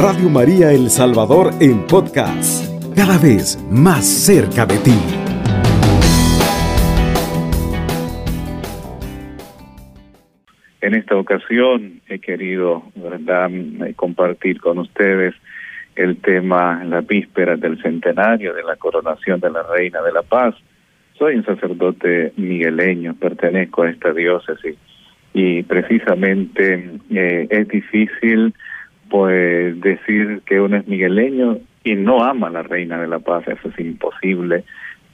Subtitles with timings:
[0.00, 4.94] Radio María El Salvador en podcast, cada vez más cerca de ti.
[10.80, 13.50] En esta ocasión he querido ¿verdad?
[13.96, 15.34] compartir con ustedes
[15.96, 20.54] el tema, la víspera del centenario de la coronación de la Reina de la Paz.
[21.18, 24.76] Soy un sacerdote migueleño, pertenezco a esta diócesis
[25.34, 28.54] y precisamente eh, es difícil
[29.08, 33.46] pues decir que uno es migueleño y no ama a la Reina de la Paz,
[33.48, 34.64] eso es imposible.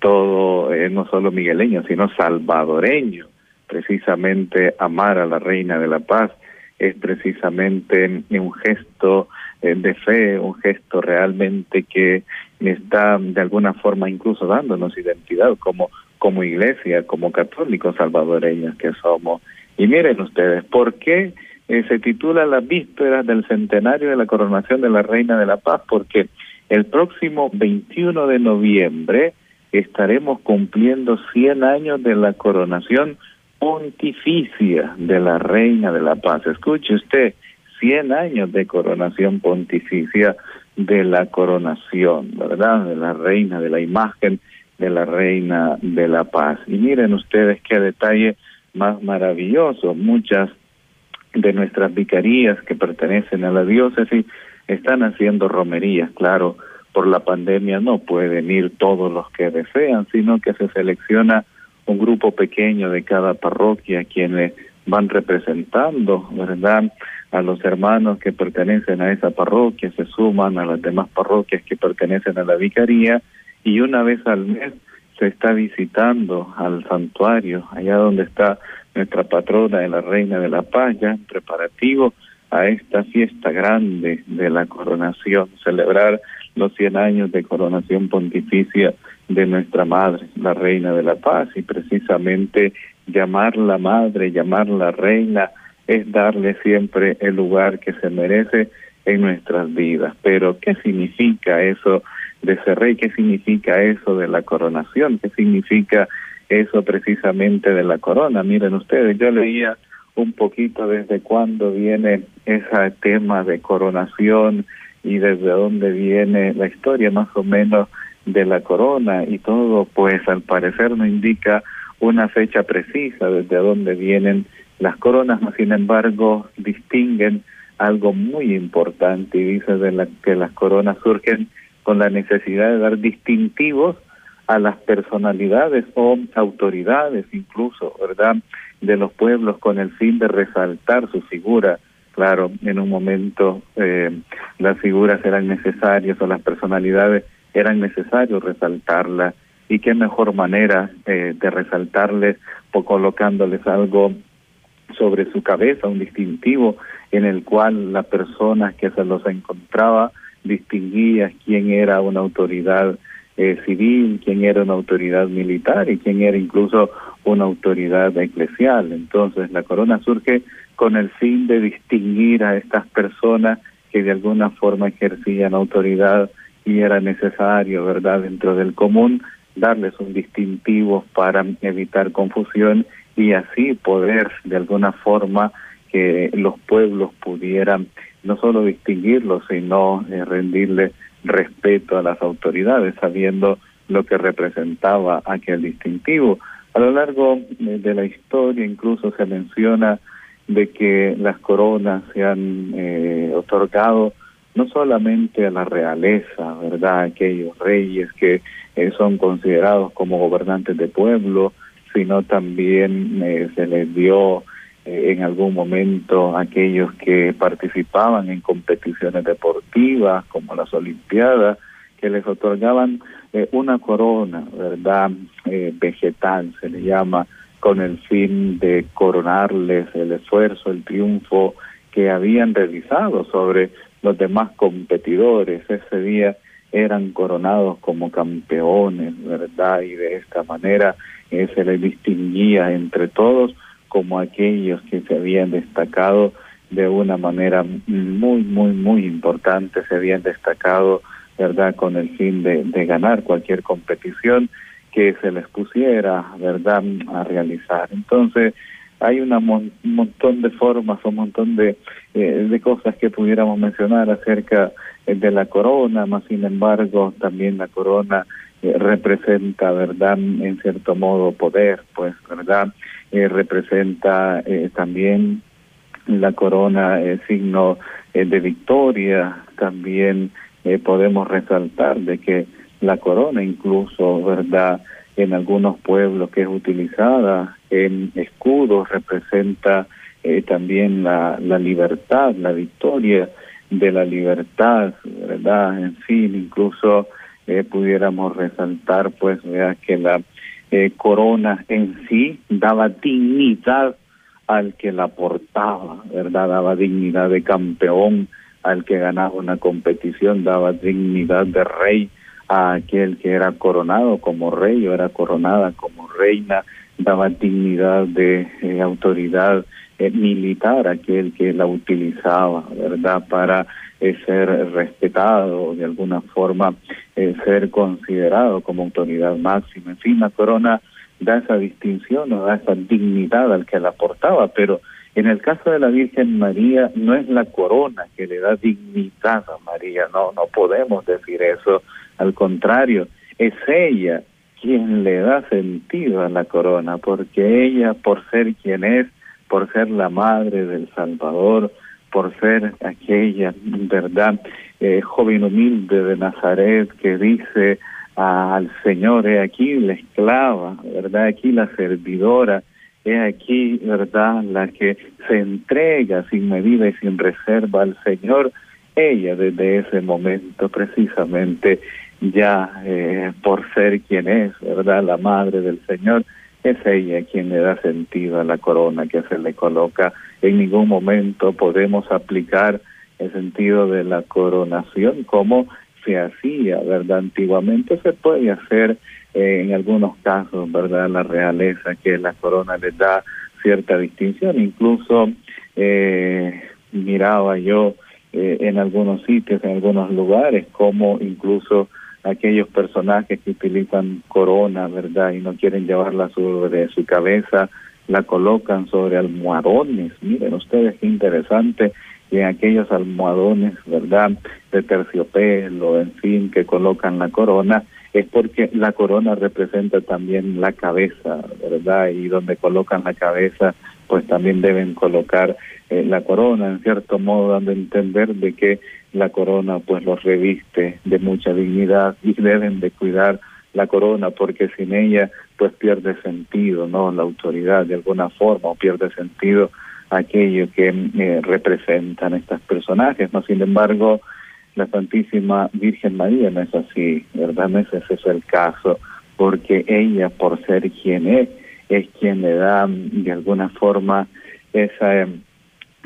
[0.00, 3.26] Todo es no solo migueleño, sino salvadoreño.
[3.66, 6.30] Precisamente amar a la Reina de la Paz
[6.78, 9.28] es precisamente un gesto
[9.62, 12.24] eh, de fe, un gesto realmente que
[12.60, 19.40] está de alguna forma incluso dándonos identidad como, como iglesia, como católicos salvadoreños que somos.
[19.76, 21.32] Y miren ustedes, ¿por qué
[21.68, 25.56] eh, se titula La víspera del centenario de la coronación de la Reina de la
[25.56, 25.82] Paz?
[25.88, 26.28] Porque
[26.68, 29.34] el próximo 21 de noviembre
[29.72, 33.16] estaremos cumpliendo 100 años de la coronación
[33.58, 36.46] pontificia de la Reina de la Paz.
[36.46, 37.34] Escuche usted,
[37.80, 40.36] 100 años de coronación pontificia
[40.76, 42.84] de la coronación, ¿verdad?
[42.84, 44.40] De la Reina, de la imagen
[44.78, 46.58] de la Reina de la Paz.
[46.66, 48.36] Y miren ustedes qué detalle
[48.74, 49.94] más maravilloso.
[49.94, 50.50] Muchas
[51.34, 54.26] de nuestras vicarías que pertenecen a la diócesis
[54.68, 56.56] están haciendo romerías, claro,
[56.92, 61.44] por la pandemia no pueden ir todos los que desean, sino que se selecciona
[61.86, 64.52] un grupo pequeño de cada parroquia quienes
[64.86, 66.92] van representando, ¿verdad?
[67.32, 71.76] A los hermanos que pertenecen a esa parroquia, se suman a las demás parroquias que
[71.76, 73.20] pertenecen a la vicaría
[73.64, 74.72] y una vez al mes
[75.18, 78.58] se está visitando al santuario, allá donde está
[78.94, 82.14] nuestra patrona de la Reina de la Paz, ya en preparativo
[82.50, 86.20] a esta fiesta grande de la coronación, celebrar
[86.54, 88.94] los 100 años de coronación pontificia
[89.28, 92.72] de nuestra Madre, la Reina de la Paz, y precisamente
[93.06, 95.50] llamarla Madre, llamarla Reina,
[95.86, 98.70] es darle siempre el lugar que se merece
[99.04, 100.14] en nuestras vidas.
[100.22, 102.02] Pero, ¿qué significa eso
[102.42, 102.96] de ser rey?
[102.96, 105.18] ¿Qué significa eso de la coronación?
[105.18, 106.08] ¿Qué significa
[106.48, 108.42] eso precisamente de la corona?
[108.42, 109.76] Miren ustedes, yo leía
[110.14, 114.64] un poquito desde cuándo viene ese tema de coronación
[115.02, 117.88] y desde dónde viene la historia más o menos
[118.26, 121.62] de la corona y todo, pues al parecer no indica
[122.00, 124.46] una fecha precisa desde dónde vienen
[124.78, 127.42] las coronas, sin embargo distinguen
[127.78, 131.48] algo muy importante y dice de la, que las coronas surgen
[131.82, 133.96] con la necesidad de dar distintivos
[134.46, 138.36] a las personalidades o autoridades incluso, ¿verdad?,
[138.80, 141.78] de los pueblos con el fin de resaltar su figura.
[142.12, 144.10] Claro, en un momento eh,
[144.58, 149.34] las figuras eran necesarias o las personalidades eran necesarios resaltarlas
[149.68, 152.36] y qué mejor manera eh, de resaltarles
[152.84, 154.12] colocándoles algo
[154.98, 156.76] sobre su cabeza, un distintivo
[157.12, 160.12] en el cual la persona que se los encontraba
[160.42, 162.98] distinguía quién era una autoridad
[163.36, 166.90] eh, civil, quién era una autoridad militar y quién era incluso
[167.24, 168.92] una autoridad eclesial.
[168.92, 170.42] Entonces la corona surge
[170.76, 173.58] con el fin de distinguir a estas personas
[173.90, 176.30] que de alguna forma ejercían autoridad
[176.64, 179.22] y era necesario, ¿verdad?, dentro del común,
[179.54, 185.52] darles un distintivo para evitar confusión y así poder de alguna forma
[185.90, 187.86] que los pueblos pudieran
[188.24, 190.92] no solo distinguirlos, sino eh, rendirle
[191.24, 193.58] respeto a las autoridades, sabiendo
[193.88, 196.38] lo que representaba aquel distintivo.
[196.74, 199.98] A lo largo eh, de la historia incluso se menciona
[200.48, 204.12] de que las coronas se han eh, otorgado
[204.54, 207.04] no solamente a la realeza, ¿verdad?
[207.04, 208.40] Aquellos reyes que
[208.76, 211.52] eh, son considerados como gobernantes de pueblo,
[211.92, 214.44] sino también eh, se les dio
[214.84, 221.58] en algún momento aquellos que participaban en competiciones deportivas como las Olimpiadas,
[221.98, 223.00] que les otorgaban
[223.52, 225.10] una corona, ¿verdad?
[225.44, 227.26] vegetal, se le llama,
[227.64, 231.54] con el fin de coronarles el esfuerzo, el triunfo
[231.92, 233.70] que habían realizado sobre
[234.02, 236.36] los demás competidores ese día
[236.72, 239.80] eran coronados como campeones, ¿verdad?
[239.80, 240.94] Y de esta manera
[241.30, 243.54] eh, se les distinguía entre todos
[243.94, 246.32] como aquellos que se habían destacado
[246.68, 251.00] de una manera muy, muy, muy importante, se habían destacado,
[251.38, 254.50] ¿verdad?, con el fin de, de ganar cualquier competición
[254.90, 256.82] que se les pusiera, ¿verdad?,
[257.14, 257.88] a realizar.
[257.92, 258.52] Entonces,
[258.98, 261.76] hay una un montón de formas, un montón de,
[262.14, 264.72] eh, de cosas que pudiéramos mencionar acerca
[265.06, 268.26] de la corona, más sin embargo también la corona
[268.64, 272.72] eh, representa, ¿verdad?, en cierto modo poder, pues, ¿verdad?
[273.12, 274.42] representa
[274.74, 275.42] también
[276.08, 277.78] la corona, signo
[278.12, 280.32] de victoria, también
[280.82, 282.46] podemos resaltar de que
[282.80, 284.80] la corona incluso, ¿verdad?,
[285.16, 289.86] en algunos pueblos que es utilizada en escudos, representa
[290.22, 293.28] eh, también la, la libertad, la victoria
[293.70, 295.78] de la libertad, ¿verdad?
[295.78, 297.08] En fin, incluso
[297.46, 300.20] eh, pudiéramos resaltar, pues, vea que la
[300.70, 303.96] eh, corona en sí daba dignidad
[304.46, 306.48] al que la portaba, ¿verdad?
[306.48, 308.28] Daba dignidad de campeón
[308.62, 312.10] al que ganaba una competición, daba dignidad de rey
[312.48, 316.64] a aquel que era coronado como rey o era coronada como reina,
[316.98, 319.64] daba dignidad de eh, autoridad
[319.98, 323.26] eh, militar a aquel que la utilizaba, ¿verdad?
[323.28, 323.66] Para
[324.00, 326.74] eh, ser respetado, de alguna forma
[327.14, 329.92] ser considerado como autoridad máxima.
[329.92, 330.80] En fin, la corona
[331.20, 334.80] da esa distinción o da esa dignidad al que la portaba, pero
[335.14, 339.44] en el caso de la Virgen María no es la corona que le da dignidad
[339.48, 341.82] a María, no, no podemos decir eso,
[342.18, 343.08] al contrario,
[343.38, 344.22] es ella
[344.60, 349.06] quien le da sentido a la corona, porque ella, por ser quien es,
[349.48, 351.70] por ser la madre del Salvador,
[352.14, 354.40] por ser aquella, verdad,
[354.78, 357.80] eh, joven humilde de Nazaret que dice
[358.14, 362.62] al Señor, he aquí la esclava, verdad, aquí la servidora,
[363.06, 364.96] He aquí, ¿verdad?, la que
[365.28, 368.50] se entrega sin medida y sin reserva al Señor.
[368.96, 371.80] Ella desde ese momento precisamente
[372.22, 376.24] ya eh, por ser quien es, ¿verdad?, la madre del Señor,
[376.62, 380.14] es ella quien le da sentido a la corona que se le coloca.
[380.44, 382.78] En ningún momento podemos aplicar
[383.18, 385.68] el sentido de la coronación como
[386.04, 387.20] se hacía, ¿verdad?
[387.20, 388.98] Antiguamente se puede hacer
[389.32, 391.08] eh, en algunos casos, ¿verdad?
[391.08, 393.24] La realeza que la corona le da
[393.62, 395.30] cierta distinción, incluso
[395.76, 396.60] eh,
[396.92, 397.94] miraba yo
[398.34, 401.88] eh, en algunos sitios, en algunos lugares, como incluso
[402.22, 405.32] aquellos personajes que utilizan corona, ¿verdad?
[405.32, 407.70] Y no quieren llevarla sobre su cabeza,
[408.08, 410.12] la colocan sobre almohadones.
[410.20, 411.92] Miren ustedes qué interesante
[412.30, 414.32] y en aquellos almohadones, ¿verdad?
[414.72, 420.72] De terciopelo, en fin, que colocan la corona, es porque la corona representa también la
[420.72, 422.08] cabeza, ¿verdad?
[422.08, 423.74] Y donde colocan la cabeza,
[424.06, 425.56] pues también deben colocar
[425.90, 428.80] eh, la corona, en cierto modo dando a entender de que
[429.12, 433.40] la corona pues los reviste de mucha dignidad y deben de cuidar
[433.74, 437.12] la corona porque sin ella pues pierde sentido, ¿no?
[437.12, 439.70] La autoridad de alguna forma o pierde sentido
[440.10, 443.42] aquello que eh, representan estos personajes, ¿no?
[443.42, 444.20] Sin embargo,
[444.74, 447.68] la Santísima Virgen María no es así, ¿verdad?
[447.68, 448.98] No es ese es el caso,
[449.36, 451.48] porque ella, por ser quien es,
[451.88, 454.26] es quien le da de alguna forma
[454.72, 455.40] ese em,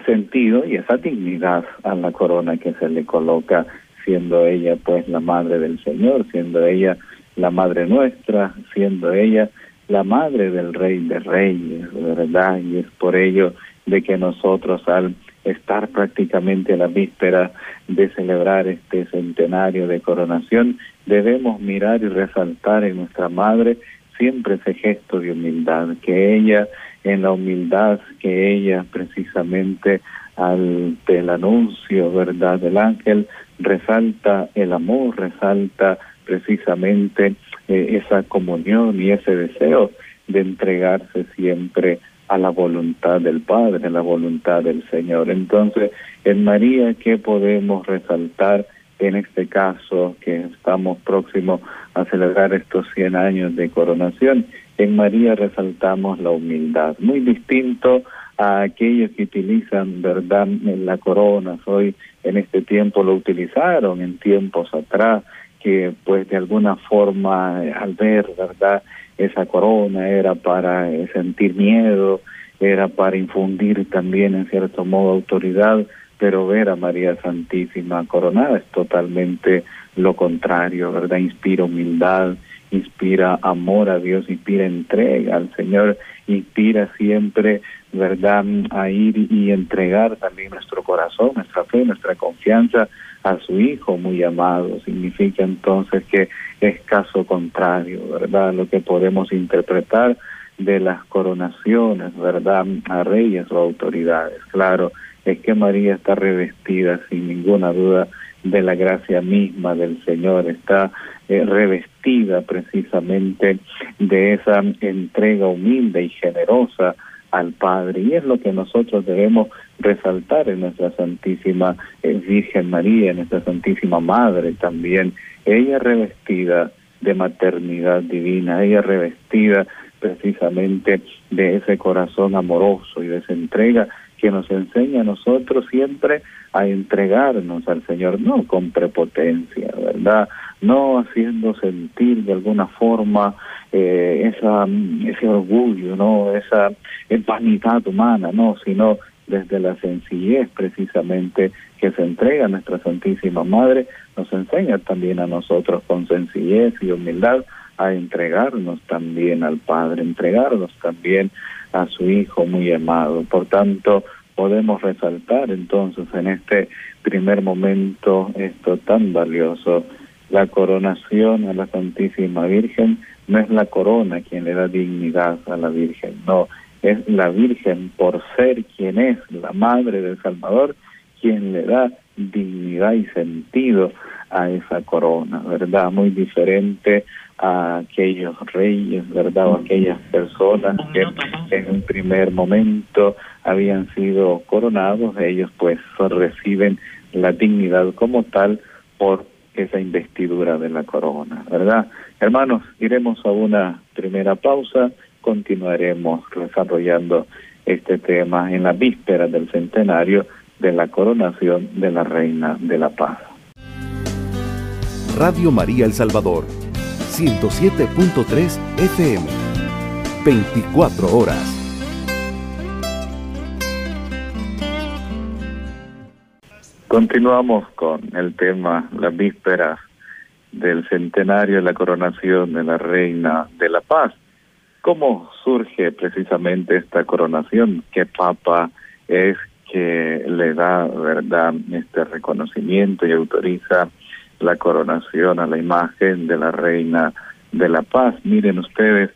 [0.04, 3.66] sentido y esa dignidad a la corona que se le coloca,
[4.04, 6.96] siendo ella pues la madre del Señor, siendo ella
[7.38, 9.48] la madre nuestra, siendo ella
[9.88, 12.58] la madre del Rey de Reyes, ¿verdad?
[12.58, 13.54] Y es por ello
[13.86, 15.14] de que nosotros al
[15.44, 17.52] estar prácticamente a la víspera
[17.86, 23.78] de celebrar este centenario de coronación, debemos mirar y resaltar en nuestra madre
[24.18, 26.68] siempre ese gesto de humildad, que ella,
[27.04, 30.02] en la humildad que ella precisamente
[30.36, 33.26] al del anuncio, ¿verdad?, del ángel,
[33.58, 37.34] resalta el amor, resalta precisamente
[37.68, 39.90] eh, esa comunión y ese deseo
[40.26, 45.30] de entregarse siempre a la voluntad del Padre, a la voluntad del Señor.
[45.30, 45.90] Entonces,
[46.24, 48.66] en María, ¿qué podemos resaltar
[48.98, 51.62] en este caso que estamos próximos
[51.94, 54.44] a celebrar estos 100 años de coronación?
[54.76, 58.02] En María resaltamos la humildad, muy distinto
[58.36, 61.58] a aquellos que utilizan, ¿verdad?, la corona.
[61.64, 65.24] Hoy en este tiempo lo utilizaron, en tiempos atrás,
[65.60, 68.82] que pues de alguna forma al ver, ¿verdad?,
[69.16, 72.20] esa corona era para eh, sentir miedo,
[72.60, 75.84] era para infundir también en cierto modo autoridad,
[76.18, 79.64] pero ver a María Santísima coronada es totalmente
[79.96, 81.18] lo contrario, ¿verdad?
[81.18, 82.36] Inspira humildad,
[82.70, 90.16] inspira amor a Dios, inspira entrega al Señor, inspira siempre, ¿verdad?, a ir y entregar
[90.16, 92.88] también nuestro corazón, nuestra fe, nuestra confianza
[93.22, 94.80] a su Hijo muy amado.
[94.84, 96.28] Significa entonces que
[96.60, 98.52] es caso contrario, ¿verdad?
[98.52, 100.16] Lo que podemos interpretar
[100.58, 104.44] de las coronaciones, ¿verdad?, a reyes o autoridades.
[104.50, 104.92] Claro,
[105.24, 108.08] es que María está revestida sin ninguna duda
[108.44, 110.90] de la gracia misma del Señor, está
[111.28, 113.58] eh, revestida precisamente
[113.98, 116.94] de esa entrega humilde y generosa
[117.30, 118.00] al Padre.
[118.00, 123.42] Y es lo que nosotros debemos resaltar en nuestra Santísima eh, Virgen María, en nuestra
[123.42, 125.12] Santísima Madre también.
[125.44, 129.66] Ella revestida de maternidad divina, ella revestida
[130.00, 133.88] precisamente de ese corazón amoroso y de esa entrega
[134.18, 136.22] que nos enseña a nosotros siempre
[136.52, 140.28] a entregarnos al Señor, no con prepotencia, ¿verdad?
[140.60, 143.34] No haciendo sentir de alguna forma
[143.72, 144.66] eh, esa,
[145.06, 146.34] ese orgullo, ¿no?
[146.34, 146.70] Esa
[147.26, 153.86] vanidad humana, no, sino desde la sencillez precisamente que se entrega a nuestra Santísima Madre,
[154.16, 157.44] nos enseña también a nosotros con sencillez y humildad
[157.78, 161.30] a entregarnos también al Padre, entregarnos también
[161.72, 163.22] a su Hijo muy amado.
[163.22, 164.04] Por tanto,
[164.34, 166.68] podemos resaltar entonces en este
[167.02, 169.84] primer momento esto tan valioso.
[170.30, 175.56] La coronación a la Santísima Virgen no es la corona quien le da dignidad a
[175.56, 176.48] la Virgen, no,
[176.82, 180.76] es la Virgen por ser quien es, la Madre del Salvador,
[181.20, 183.92] quien le da dignidad y sentido
[184.30, 185.90] a esa corona, ¿verdad?
[185.90, 187.04] Muy diferente
[187.38, 189.46] a aquellos reyes, ¿verdad?
[189.46, 196.78] O aquellas personas que en un primer momento habían sido coronados, ellos pues reciben
[197.12, 198.60] la dignidad como tal
[198.98, 201.88] por esa investidura de la corona, ¿verdad?
[202.20, 207.26] Hermanos, iremos a una primera pausa, continuaremos desarrollando
[207.66, 210.26] este tema en la víspera del centenario
[210.60, 213.18] de la coronación de la Reina de la Paz.
[215.16, 219.26] Radio María El Salvador, 107.3 FM,
[220.24, 221.54] 24 horas.
[226.88, 229.78] Continuamos con el tema, la víspera
[230.52, 234.14] del centenario de la coronación de la Reina de la Paz.
[234.80, 237.84] ¿Cómo surge precisamente esta coronación?
[237.92, 238.70] ¿Qué papa
[239.06, 239.36] es
[239.70, 243.88] que le da, verdad, este reconocimiento y autoriza
[244.40, 247.12] la coronación a la imagen de la Reina
[247.52, 248.14] de la Paz.
[248.24, 249.10] Miren ustedes,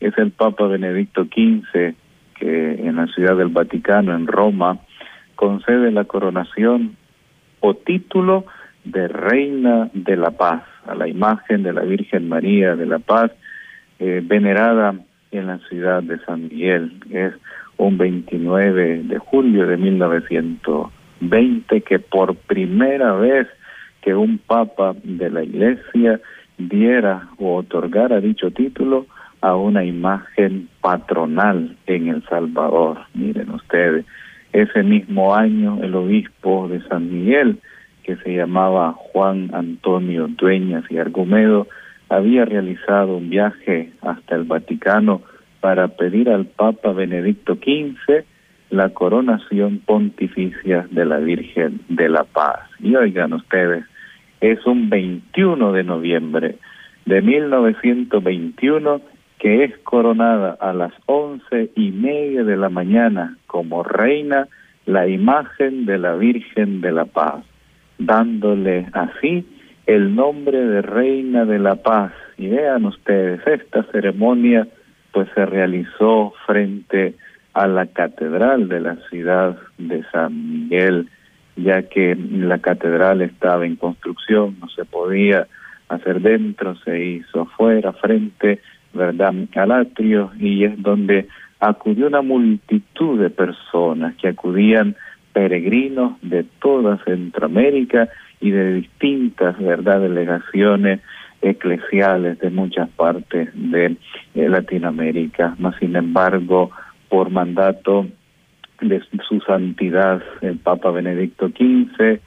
[0.00, 1.94] es el Papa Benedicto XV
[2.38, 4.78] que en la ciudad del Vaticano, en Roma,
[5.34, 6.96] concede la coronación
[7.60, 8.46] o título
[8.84, 13.32] de Reina de la Paz a la imagen de la Virgen María de la Paz,
[13.98, 14.94] eh, venerada
[15.30, 16.92] en la ciudad de San Miguel.
[17.10, 17.34] Es
[17.76, 23.46] un 29 de julio de 1920 que por primera vez
[24.02, 26.20] que un papa de la iglesia
[26.56, 29.06] diera o otorgara dicho título
[29.40, 32.98] a una imagen patronal en El Salvador.
[33.14, 34.04] Miren ustedes,
[34.52, 37.58] ese mismo año el obispo de San Miguel,
[38.02, 41.68] que se llamaba Juan Antonio Dueñas y Argumedo,
[42.08, 45.22] había realizado un viaje hasta el Vaticano
[45.60, 48.24] para pedir al Papa Benedicto XV
[48.70, 52.60] la coronación pontificia de la Virgen de la Paz.
[52.80, 53.84] Y oigan ustedes,
[54.40, 56.56] es un 21 de noviembre
[57.06, 59.00] de 1921
[59.38, 64.48] que es coronada a las once y media de la mañana como reina
[64.84, 67.44] la imagen de la Virgen de la Paz,
[67.98, 69.46] dándole así
[69.88, 72.12] el nombre de Reina de la Paz.
[72.36, 74.68] Y vean ustedes, esta ceremonia
[75.12, 77.14] pues se realizó frente
[77.54, 81.08] a la catedral de la ciudad de San Miguel
[81.56, 85.48] ya que la catedral estaba en construcción, no se podía
[85.88, 88.60] hacer dentro, se hizo afuera, frente,
[88.92, 91.26] ¿verdad?, al atrio, y es donde
[91.58, 94.94] acudió una multitud de personas que acudían
[95.32, 98.08] peregrinos de toda Centroamérica
[98.40, 101.00] y de distintas, ¿verdad?, delegaciones
[101.40, 103.96] eclesiales de muchas partes de
[104.34, 105.54] eh, Latinoamérica.
[105.58, 106.70] Más sin embargo,
[107.08, 108.06] por mandato
[108.80, 112.20] de su santidad el Papa Benedicto XV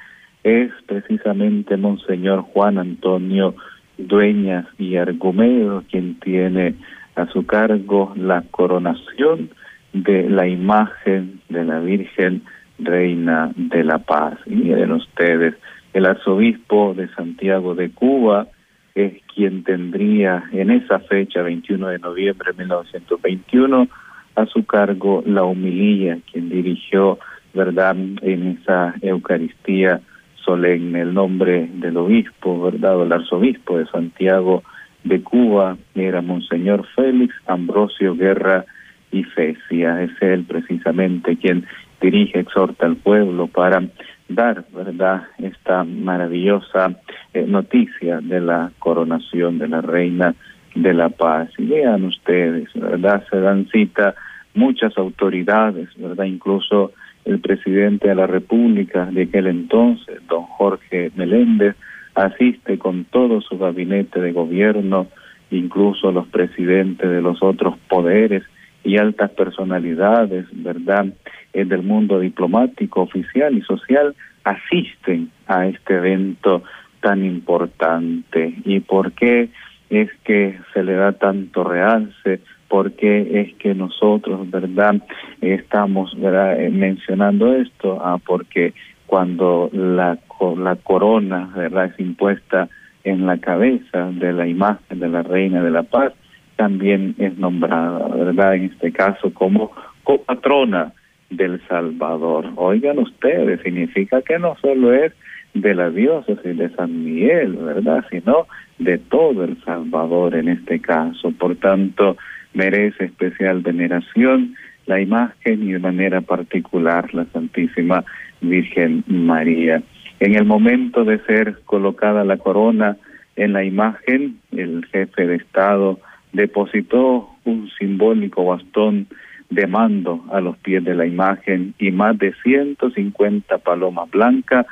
[0.43, 3.55] es precisamente Monseñor Juan Antonio
[3.97, 6.75] Dueñas y Argumedo quien tiene
[7.15, 9.49] a su cargo la coronación
[9.93, 12.41] de la imagen de la Virgen
[12.79, 14.37] Reina de la Paz.
[14.45, 15.55] Y miren ustedes,
[15.93, 18.47] el arzobispo de Santiago de Cuba
[18.95, 23.87] es quien tendría en esa fecha, 21 de noviembre de 1921,
[24.35, 27.19] a su cargo la humilía, quien dirigió,
[27.53, 30.01] ¿verdad?, en esa Eucaristía
[30.43, 34.63] solemne el nombre del obispo, ¿verdad?, el arzobispo de Santiago
[35.03, 38.65] de Cuba era Monseñor Félix Ambrosio Guerra
[39.11, 40.01] y Fecia.
[40.03, 41.65] Es él precisamente quien
[42.01, 43.83] dirige, exhorta al pueblo para
[44.27, 46.95] dar, ¿verdad?, esta maravillosa
[47.33, 50.35] eh, noticia de la coronación de la Reina
[50.75, 51.49] de la Paz.
[51.57, 54.15] Y vean ustedes, ¿verdad?, se dan cita
[54.53, 56.91] muchas autoridades, ¿verdad?, incluso
[57.25, 61.75] el presidente de la República de aquel entonces, don Jorge Meléndez,
[62.15, 65.07] asiste con todo su gabinete de gobierno,
[65.51, 68.43] incluso los presidentes de los otros poderes
[68.83, 71.07] y altas personalidades, ¿verdad?,
[71.53, 76.63] eh, del mundo diplomático, oficial y social, asisten a este evento
[77.01, 78.55] tan importante.
[78.65, 79.49] ¿Y por qué
[79.89, 82.39] es que se le da tanto realce?
[82.67, 84.95] ¿Por qué es que nosotros, verdad,
[85.41, 86.15] estamos.
[86.17, 87.99] Eh, mencionando esto?
[88.01, 88.73] Ah, porque
[89.05, 90.17] cuando la,
[90.57, 92.69] la corona, verdad, es impuesta
[93.03, 96.13] en la cabeza de la imagen de la Reina de la Paz,
[96.61, 98.53] también es nombrada, ¿verdad?
[98.53, 99.71] En este caso como
[100.03, 100.93] copatrona
[101.31, 102.51] del Salvador.
[102.55, 105.11] Oigan ustedes, significa que no solo es
[105.55, 108.05] de la diócesis de San Miguel, ¿verdad?
[108.11, 108.45] Sino
[108.77, 111.31] de todo El Salvador en este caso.
[111.31, 112.15] Por tanto,
[112.53, 114.53] merece especial veneración
[114.85, 118.05] la imagen y de manera particular la Santísima
[118.41, 119.81] Virgen María.
[120.19, 122.97] En el momento de ser colocada la corona
[123.35, 125.99] en la imagen, el jefe de Estado
[126.33, 129.07] depositó un simbólico bastón
[129.49, 134.65] de mando a los pies de la imagen y más de 150 palomas blancas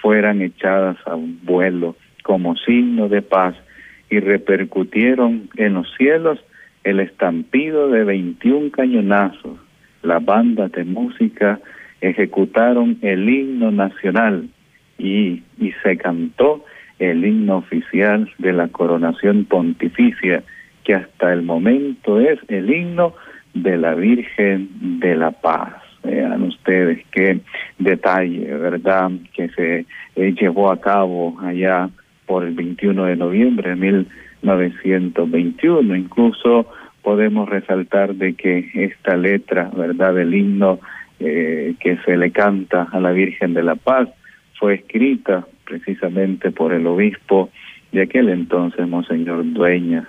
[0.00, 3.54] fueran echadas a un vuelo como signo de paz
[4.10, 6.38] y repercutieron en los cielos
[6.84, 9.58] el estampido de 21 cañonazos.
[10.02, 11.58] Las bandas de música
[12.00, 14.48] ejecutaron el himno nacional
[14.98, 16.64] y, y se cantó
[16.98, 20.42] el himno oficial de la coronación pontificia,
[20.86, 23.14] que hasta el momento es el himno
[23.54, 25.74] de la Virgen de la Paz.
[26.04, 27.40] Vean ustedes qué
[27.78, 31.90] detalle, ¿verdad?, que se eh, llevó a cabo allá
[32.26, 35.96] por el 21 de noviembre de 1921.
[35.96, 36.70] Incluso
[37.02, 40.78] podemos resaltar de que esta letra, ¿verdad?, del himno
[41.18, 44.08] eh, que se le canta a la Virgen de la Paz
[44.56, 47.50] fue escrita precisamente por el obispo
[47.92, 50.08] de aquel entonces, Monseñor Dueña,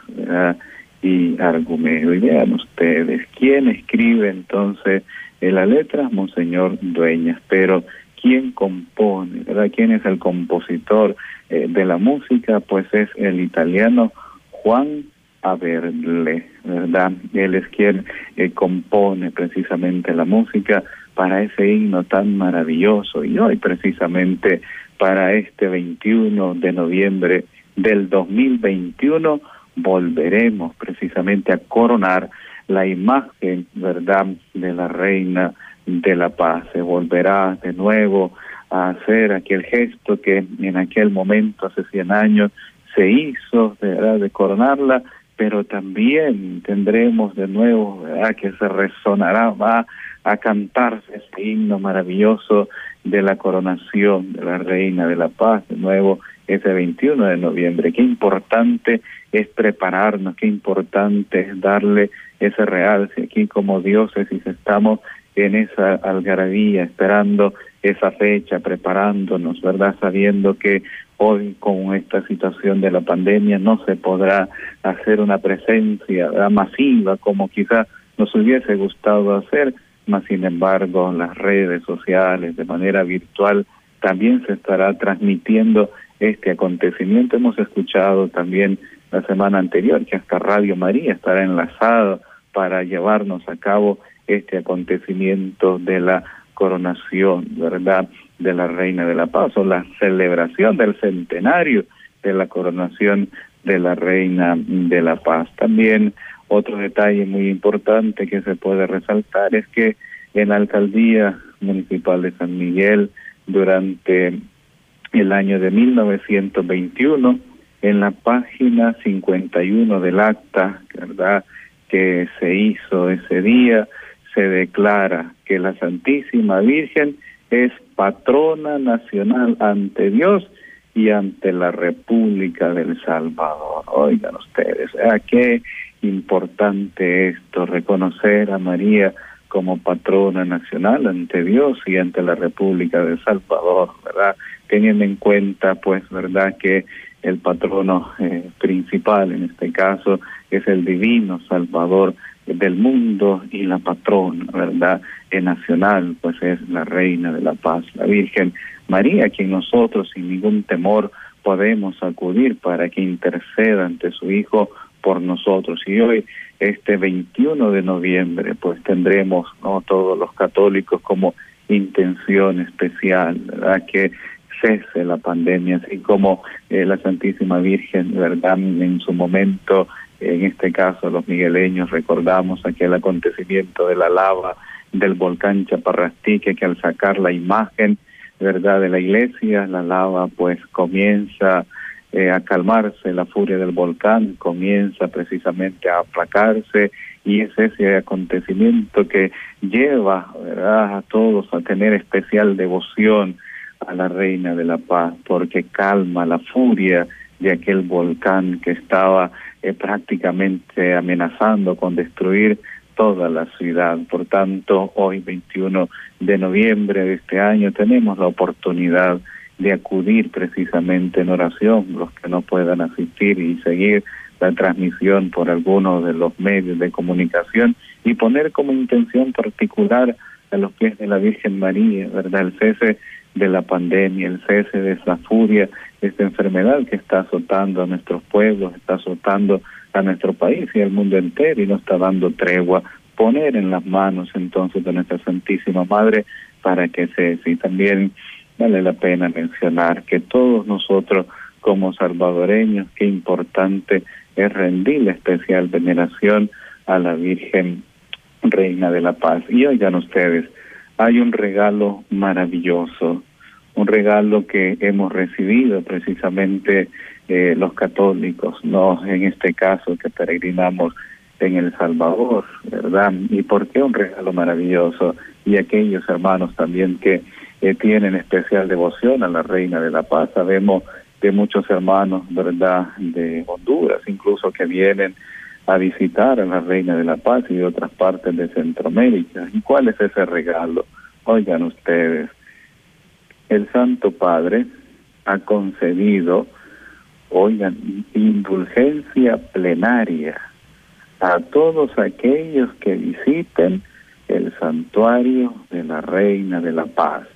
[1.02, 2.13] y Argumedo.
[2.13, 5.04] Y vean ustedes, ¿quién escribe entonces
[5.42, 6.10] en la letra?
[6.12, 7.84] Monseñor Dueñas, pero
[8.22, 9.44] ¿quién compone?
[9.44, 9.72] ¿verdad?
[9.74, 11.16] ¿Quién es el compositor
[11.50, 12.60] eh, de la música?
[12.60, 14.12] Pues es el italiano
[14.52, 15.06] Juan
[15.42, 17.12] Averle, ¿verdad?
[17.34, 23.56] Él es quien eh, compone precisamente la música para ese himno tan maravilloso y hoy
[23.56, 24.62] precisamente
[24.98, 29.40] para este 21 de noviembre del 2021
[29.78, 32.30] volveremos precisamente a coronar
[32.68, 35.54] la imagen, ¿verdad?, de la reina
[35.86, 36.66] de la paz.
[36.74, 38.34] Se volverá de nuevo
[38.70, 42.52] a hacer aquel gesto que en aquel momento, hace 100 años,
[42.94, 45.04] se hizo, de coronarla,
[45.38, 49.86] pero también tendremos de nuevo, ¿verdad?, que se resonará, va
[50.24, 52.68] a cantarse este himno maravilloso
[53.04, 57.91] de la coronación de la Reina de la Paz, de nuevo ese 21 de noviembre.
[57.91, 64.99] Qué importante es prepararnos, qué importante es darle ese realce aquí como diócesis estamos
[65.36, 69.95] en esa algarabía, esperando esa fecha, preparándonos, ¿verdad?
[69.99, 70.83] Sabiendo que
[71.17, 74.49] hoy con esta situación de la pandemia no se podrá
[74.83, 79.73] hacer una presencia masiva como quizás nos hubiese gustado hacer,
[80.07, 83.65] mas sin embargo las redes sociales de manera virtual
[84.01, 87.38] también se estará transmitiendo este acontecimiento.
[87.38, 88.80] Hemos escuchado también
[89.12, 92.21] la semana anterior que hasta Radio María estará enlazado
[92.53, 99.27] para llevarnos a cabo este acontecimiento de la coronación, ¿verdad?, de la Reina de la
[99.27, 101.86] Paz o la celebración del centenario
[102.23, 103.30] de la coronación
[103.63, 105.49] de la Reina de la Paz.
[105.56, 106.13] También
[106.47, 109.95] otro detalle muy importante que se puede resaltar es que
[110.34, 113.10] en la alcaldía municipal de San Miguel
[113.47, 114.39] durante
[115.19, 117.39] el año de 1921
[117.82, 121.45] en la página 51 del acta, ¿verdad?,
[121.89, 123.88] que se hizo ese día,
[124.34, 127.15] se declara que la Santísima Virgen
[127.49, 130.49] es patrona nacional ante Dios
[130.93, 133.86] y ante la República del Salvador.
[133.88, 135.62] Oigan ustedes, ¿a qué
[136.01, 139.13] importante esto, reconocer a María
[139.47, 144.36] como patrona nacional ante Dios y ante la República de Salvador, ¿verdad?
[144.67, 146.58] Teniendo en cuenta, pues, ¿verdad?
[146.58, 146.86] Que
[147.23, 150.19] el patrono eh, principal, en este caso,
[150.51, 155.01] es el divino Salvador del mundo y la patrona, ¿verdad?
[155.32, 158.53] En nacional, pues es la reina de la paz, la Virgen
[158.88, 161.12] María, quien nosotros sin ningún temor
[161.43, 164.69] podemos acudir para que interceda ante su Hijo
[165.01, 165.82] por nosotros.
[165.86, 166.25] Y hoy,
[166.60, 169.82] este 21 de noviembre, pues tendremos, ¿no?
[169.86, 171.36] Todos los católicos como
[171.69, 173.86] intención especial, ¿verdad?
[173.86, 174.12] Que
[174.62, 178.58] cese la pandemia, así como eh, la Santísima Virgen, ¿verdad?
[178.58, 179.88] En su momento,
[180.20, 184.56] en este caso los migueleños, recordamos aquel acontecimiento de la lava
[184.91, 187.98] del volcán Chaparrastique, que al sacar la imagen,
[188.39, 191.65] ¿verdad?, de la iglesia, la lava pues comienza
[192.13, 196.91] eh, a calmarse, la furia del volcán comienza precisamente a aplacarse
[197.26, 200.98] y es ese acontecimiento que lleva ¿verdad?
[200.98, 203.38] a todos a tener especial devoción
[203.86, 207.08] a la Reina de la Paz, porque calma la furia
[207.40, 212.60] de aquel volcán que estaba eh, prácticamente amenazando con destruir
[212.96, 213.98] toda la ciudad.
[214.10, 219.20] Por tanto, hoy 21 de noviembre de este año tenemos la oportunidad
[219.58, 224.04] de acudir precisamente en oración, los que no puedan asistir y seguir
[224.40, 230.16] la transmisión por algunos de los medios de comunicación y poner como intención particular
[230.52, 232.42] a los pies de la Virgen María, ¿verdad?
[232.42, 233.00] El cese
[233.38, 235.69] de la pandemia, el cese de esa furia,
[236.02, 239.62] esta enfermedad que está azotando a nuestros pueblos, está azotando
[239.93, 242.84] a nuestro país y al mundo entero y no está dando tregua.
[243.15, 246.26] Poner en las manos entonces de nuestra Santísima Madre
[246.62, 247.52] para que cese.
[247.52, 248.12] Y también
[248.58, 251.26] vale la pena mencionar que todos nosotros
[251.62, 254.04] como salvadoreños, qué importante
[254.36, 256.50] es rendir la especial veneración
[256.86, 257.84] a la Virgen
[258.43, 259.43] Reina de la Paz.
[259.50, 260.45] Y oigan ustedes,
[260.97, 263.23] hay un regalo maravilloso,
[263.78, 266.90] un regalo que hemos recibido precisamente
[267.28, 270.94] eh, los católicos, no en este caso que peregrinamos
[271.40, 273.13] en El Salvador, ¿verdad?
[273.30, 275.16] ¿Y por qué un regalo maravilloso?
[275.46, 277.22] Y aquellos hermanos también que
[277.62, 280.84] eh, tienen especial devoción a la Reina de la Paz, sabemos
[281.22, 285.13] de muchos hermanos, ¿verdad?, de Honduras, incluso que vienen
[285.68, 289.48] a visitar a la Reina de la Paz y de otras partes de Centroamérica.
[289.54, 290.86] ¿Y cuál es ese regalo?
[291.26, 292.30] Oigan ustedes,
[293.49, 294.65] el Santo Padre
[295.25, 296.47] ha concedido,
[297.29, 300.39] oigan, indulgencia plenaria
[301.19, 303.83] a todos aquellos que visiten
[304.27, 307.27] el santuario de la Reina de la Paz.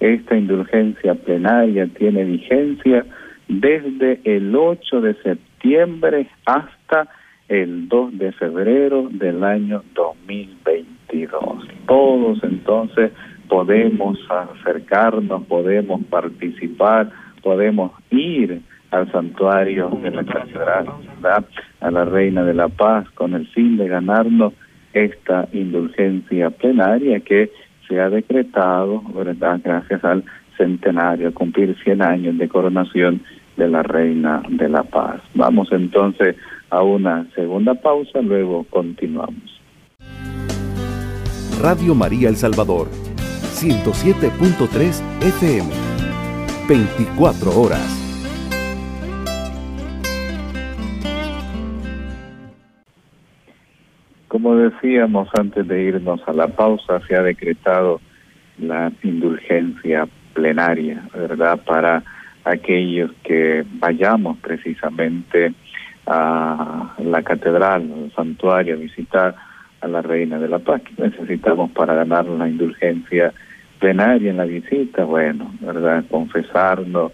[0.00, 3.04] Esta indulgencia plenaria tiene vigencia
[3.48, 7.08] desde el 8 de septiembre hasta
[7.48, 11.68] el 2 de febrero del año 2022.
[11.86, 13.12] Todos entonces
[13.52, 17.10] podemos acercarnos, podemos participar,
[17.42, 20.86] podemos ir al santuario de la catedral,
[21.80, 24.54] a la Reina de la Paz, con el fin de ganarnos
[24.94, 27.50] esta indulgencia plenaria que
[27.86, 29.60] se ha decretado, ¿verdad?
[29.62, 30.24] Gracias al
[30.56, 33.20] centenario, cumplir 100 años de coronación
[33.58, 35.20] de la Reina de la Paz.
[35.34, 36.36] Vamos entonces
[36.70, 39.60] a una segunda pausa, luego continuamos.
[41.60, 42.88] Radio María El Salvador,
[43.62, 45.70] 107.3 FM,
[46.68, 47.78] 24 horas.
[54.26, 58.00] Como decíamos antes de irnos a la pausa, se ha decretado
[58.58, 61.60] la indulgencia plenaria, ¿verdad?
[61.64, 62.02] Para
[62.42, 65.54] aquellos que vayamos precisamente
[66.08, 69.36] a la catedral, al santuario, a visitar
[69.80, 70.82] a la Reina de la Paz.
[70.82, 73.32] ¿Qué necesitamos para ganar la indulgencia
[73.82, 75.04] plenaria en la visita?
[75.04, 76.04] Bueno, ¿verdad?
[76.08, 77.10] Confesarnos,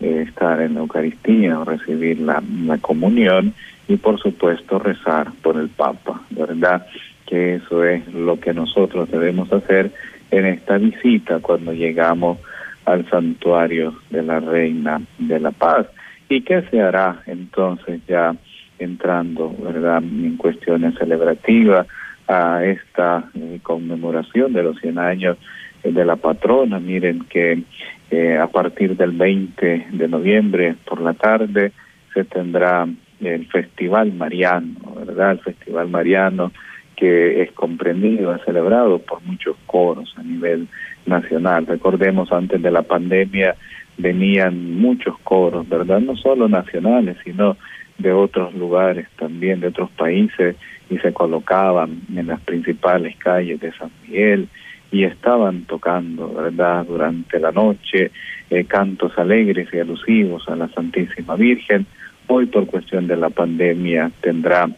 [0.00, 3.52] eh, estar en la Eucaristía recibir la, la comunión
[3.88, 6.86] y por supuesto rezar por el Papa, ¿verdad?
[7.26, 9.90] Que eso es lo que nosotros debemos hacer
[10.30, 12.38] en esta visita cuando llegamos
[12.84, 15.86] al santuario de la Reina de la Paz.
[16.28, 18.36] ¿Y qué se hará entonces ya
[18.78, 21.88] entrando, verdad, en cuestiones celebrativas
[22.28, 25.38] a esta eh, conmemoración de los 100 años
[25.84, 26.80] de la patrona?
[26.80, 27.62] Miren que
[28.10, 31.72] eh, a partir del 20 de noviembre por la tarde
[32.12, 32.86] se tendrá
[33.20, 35.32] el Festival Mariano, ¿verdad?
[35.32, 36.52] El Festival Mariano
[36.96, 40.68] que es comprendido, es celebrado por muchos coros a nivel
[41.06, 41.66] nacional.
[41.66, 43.56] Recordemos, antes de la pandemia
[43.98, 46.00] venían muchos coros, ¿verdad?
[46.00, 47.56] No solo nacionales, sino
[47.98, 50.56] de otros lugares también, de otros países,
[50.90, 54.48] y se colocaban en las principales calles de San Miguel
[54.94, 58.12] y estaban tocando, ¿verdad?, durante la noche
[58.48, 61.84] eh, cantos alegres y alusivos a la Santísima Virgen.
[62.28, 64.70] Hoy, por cuestión de la pandemia, tendrá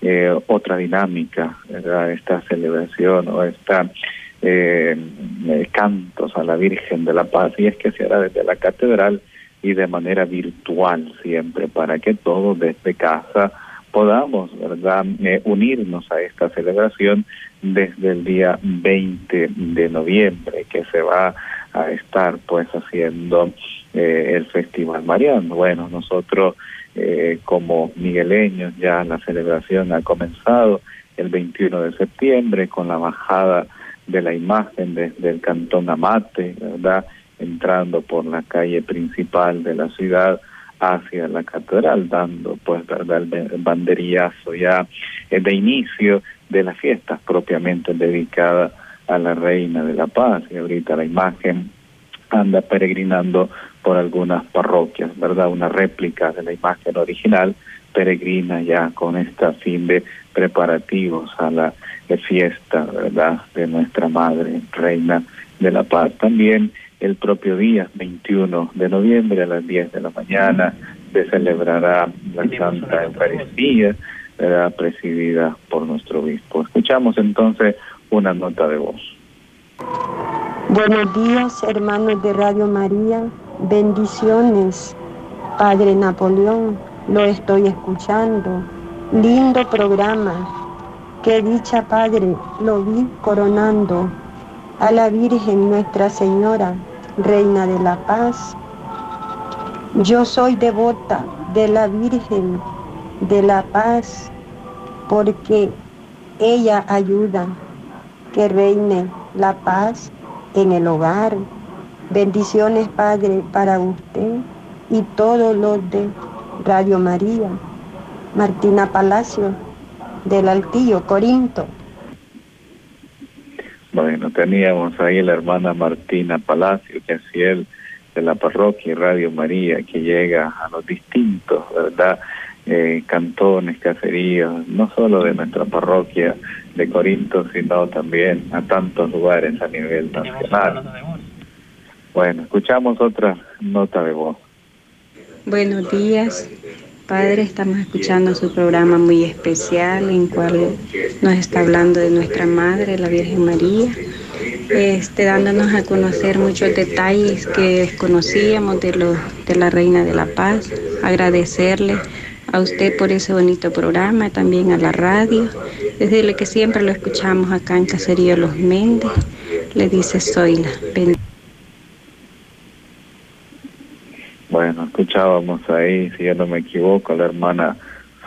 [0.00, 3.90] eh, otra dinámica, ¿verdad?, esta celebración o esta
[4.42, 4.96] eh,
[5.72, 9.20] cantos a la Virgen de la Paz, y es que se hará desde la catedral
[9.60, 13.50] y de manera virtual siempre, para que todos desde casa
[13.94, 17.24] podamos, ¿verdad?, eh, unirnos a esta celebración
[17.62, 21.32] desde el día 20 de noviembre, que se va
[21.72, 23.52] a estar pues haciendo
[23.94, 25.54] eh, el Festival Mariano.
[25.54, 26.56] Bueno, nosotros
[26.96, 30.80] eh, como migueleños ya la celebración ha comenzado
[31.16, 33.68] el 21 de septiembre con la bajada
[34.08, 37.06] de la imagen desde el Cantón Amate, ¿verdad?
[37.38, 40.40] Entrando por la calle principal de la ciudad
[40.80, 44.86] hacia la catedral, dando pues verdad el banderillazo ya
[45.30, 48.72] eh, de inicio de las fiestas propiamente dedicadas
[49.06, 50.42] a la Reina de la Paz.
[50.50, 51.70] Y ahorita la imagen
[52.30, 53.50] anda peregrinando
[53.82, 55.48] por algunas parroquias, ¿verdad?
[55.48, 57.54] Una réplica de la imagen original
[57.92, 61.72] peregrina ya con esta fin de preparativos a la
[62.26, 63.42] fiesta, ¿verdad?
[63.54, 65.22] De nuestra Madre, Reina
[65.60, 66.12] de la Paz.
[66.18, 70.74] También el propio día 21 de noviembre a las 10 de la mañana
[71.12, 73.94] se celebrará la Santa Eucaristía,
[74.76, 76.62] presidida por nuestro obispo.
[76.62, 77.76] Escuchamos entonces
[78.10, 79.00] una nota de voz.
[80.70, 83.24] Buenos días, hermanos de Radio María.
[83.70, 84.96] Bendiciones,
[85.58, 86.76] Padre Napoleón.
[87.08, 88.64] Lo estoy escuchando.
[89.12, 90.48] Lindo programa.
[91.22, 92.34] Qué dicha, Padre.
[92.60, 94.10] Lo vi coronando
[94.80, 96.74] a la Virgen Nuestra Señora
[97.16, 98.56] Reina de la Paz.
[100.02, 102.60] Yo soy devota de la Virgen
[103.28, 104.30] de la Paz
[105.08, 105.70] porque
[106.40, 107.46] ella ayuda
[108.32, 110.10] que reine la paz
[110.54, 111.36] en el hogar.
[112.10, 114.38] Bendiciones, Padre, para usted
[114.90, 116.08] y todos los de
[116.64, 117.48] Radio María.
[118.34, 119.54] Martina Palacio,
[120.24, 121.66] del Altillo, Corinto.
[123.94, 127.64] Bueno, teníamos ahí la hermana Martina Palacio, que es fiel
[128.16, 132.18] de la parroquia y Radio María, que llega a los distintos, ¿verdad?
[132.66, 136.34] Eh, cantones, caseríos, no solo de nuestra parroquia
[136.74, 140.82] de Corinto, sino también a tantos lugares a nivel nacional.
[142.12, 144.36] Bueno, escuchamos otra nota de voz.
[145.46, 146.50] Buenos días,
[147.06, 150.70] Padre, estamos escuchando su programa muy especial en cual
[151.20, 153.94] nos está hablando de nuestra Madre, la Virgen María,
[154.70, 160.24] este, dándonos a conocer muchos detalles que desconocíamos de, lo, de la Reina de la
[160.24, 160.70] Paz.
[161.02, 161.98] Agradecerle
[162.50, 165.50] a usted por ese bonito programa, también a la radio,
[165.98, 169.12] decirle que siempre lo escuchamos acá en Caserío Los Méndez.
[169.74, 170.70] Le dice Zoila.
[174.54, 177.74] Bueno, escuchábamos ahí, si yo no me equivoco, la hermana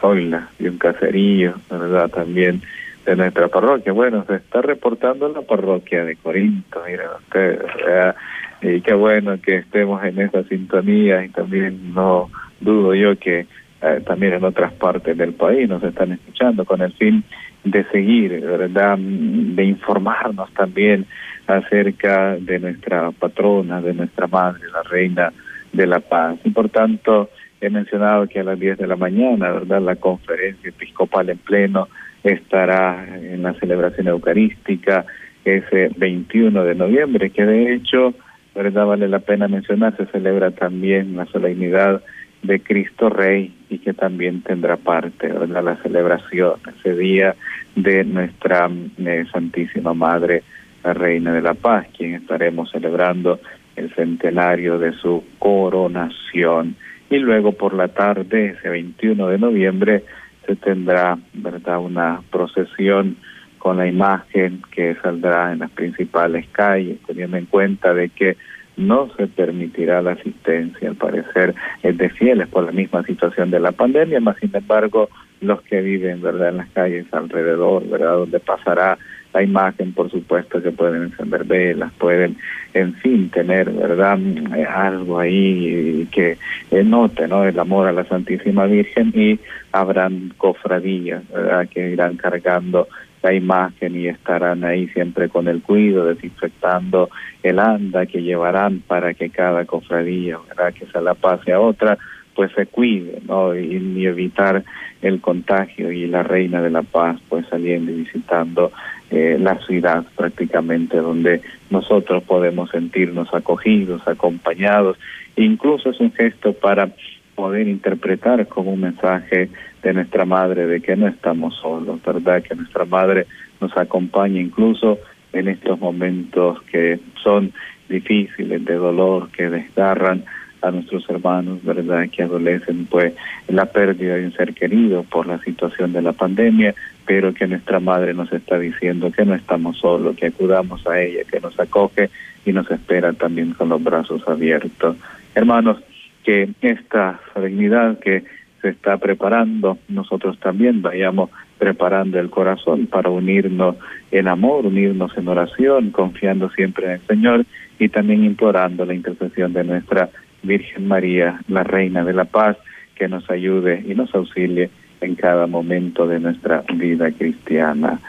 [0.02, 2.10] Zoila de un caserío, ¿verdad?
[2.10, 2.62] También
[3.06, 3.94] de nuestra parroquia.
[3.94, 8.16] Bueno, se está reportando la parroquia de Corinto, miren ustedes, ¿verdad?
[8.62, 13.48] Y qué bueno que estemos en esa sintonía y también no dudo yo que
[13.82, 17.24] eh, también en otras partes del país nos están escuchando con el fin
[17.64, 18.98] de seguir, ¿verdad?
[18.98, 21.06] De informarnos también
[21.48, 25.32] acerca de nuestra patrona, de nuestra madre, la reina
[25.74, 26.38] de la paz.
[26.44, 27.30] Y por tanto,
[27.62, 29.82] he mencionado que a las 10 de la mañana, ¿verdad?
[29.82, 31.88] La conferencia episcopal en pleno
[32.24, 35.06] estará en la celebración eucarística
[35.46, 38.14] ese 21 de noviembre, que de hecho,
[38.54, 38.86] ¿verdad?
[38.86, 42.02] Vale la pena mencionar, se celebra también la solemnidad
[42.44, 47.36] de Cristo Rey y que también tendrá parte de la celebración ese día
[47.76, 50.44] de nuestra eh, Santísima Madre,
[50.84, 53.40] la Reina de la Paz, quien estaremos celebrando
[53.78, 56.76] el centenario de su coronación.
[57.10, 60.04] Y luego por la tarde, ese 21 de noviembre,
[60.46, 63.16] se tendrá verdad una procesión
[63.60, 68.38] con la imagen que saldrá en las principales calles, teniendo en cuenta de que
[68.78, 73.60] no se permitirá la asistencia, al parecer, es de fieles por la misma situación de
[73.60, 75.10] la pandemia, más sin embargo,
[75.42, 78.98] los que viven, ¿verdad?, en las calles alrededor, ¿verdad?, donde pasará
[79.34, 82.38] la imagen, por supuesto que pueden encender velas, pueden,
[82.74, 84.20] en fin, tener, ¿verdad?,
[84.56, 86.38] eh, algo ahí que
[86.84, 89.40] note, ¿no?, el amor a la Santísima Virgen y
[89.72, 92.88] habrán cofradías, ¿verdad?, que irán cargando
[93.24, 97.10] la imagen y estarán ahí siempre con el cuidado, desinfectando
[97.44, 100.74] el anda que llevarán para que cada cofradía, ¿verdad?
[100.74, 101.98] que se la pase a otra,
[102.36, 103.56] pues se cuide, ¿no?
[103.56, 104.64] Y, evitar
[105.02, 108.72] el contagio y la reina de la paz, pues saliendo y visitando
[109.10, 114.98] eh, la ciudad prácticamente, donde nosotros podemos sentirnos acogidos, acompañados.
[115.36, 116.90] Incluso es un gesto para
[117.36, 119.50] poder interpretar como un mensaje
[119.84, 122.42] de nuestra madre de que no estamos solos, ¿verdad?
[122.44, 123.28] Que nuestra madre
[123.62, 124.98] nos acompaña incluso
[125.34, 127.54] en estos momentos que son
[127.88, 130.26] difíciles, de dolor, que desgarran
[130.62, 133.14] a nuestros hermanos, ¿verdad?, que adolecen pues
[133.48, 136.74] la pérdida de un ser querido por la situación de la pandemia,
[137.06, 141.24] pero que nuestra madre nos está diciendo que no estamos solos, que acudamos a ella,
[141.30, 142.10] que nos acoge
[142.46, 144.98] y nos espera también con los brazos abiertos.
[145.36, 145.78] Hermanos,
[146.24, 148.24] que esta solemnidad que
[148.62, 153.76] se está preparando, nosotros también vayamos preparando el corazón para unirnos
[154.12, 157.46] en amor, unirnos en oración, confiando siempre en el Señor
[157.80, 160.10] y también implorando la intercesión de nuestra
[160.48, 162.58] Virgen María, la Reina de la Paz,
[162.96, 168.00] que nos ayude y nos auxilie en cada momento de nuestra vida cristiana.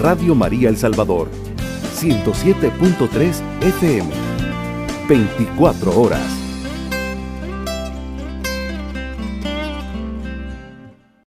[0.00, 4.08] Radio María El Salvador, 107.3 FM,
[5.06, 6.39] 24 horas.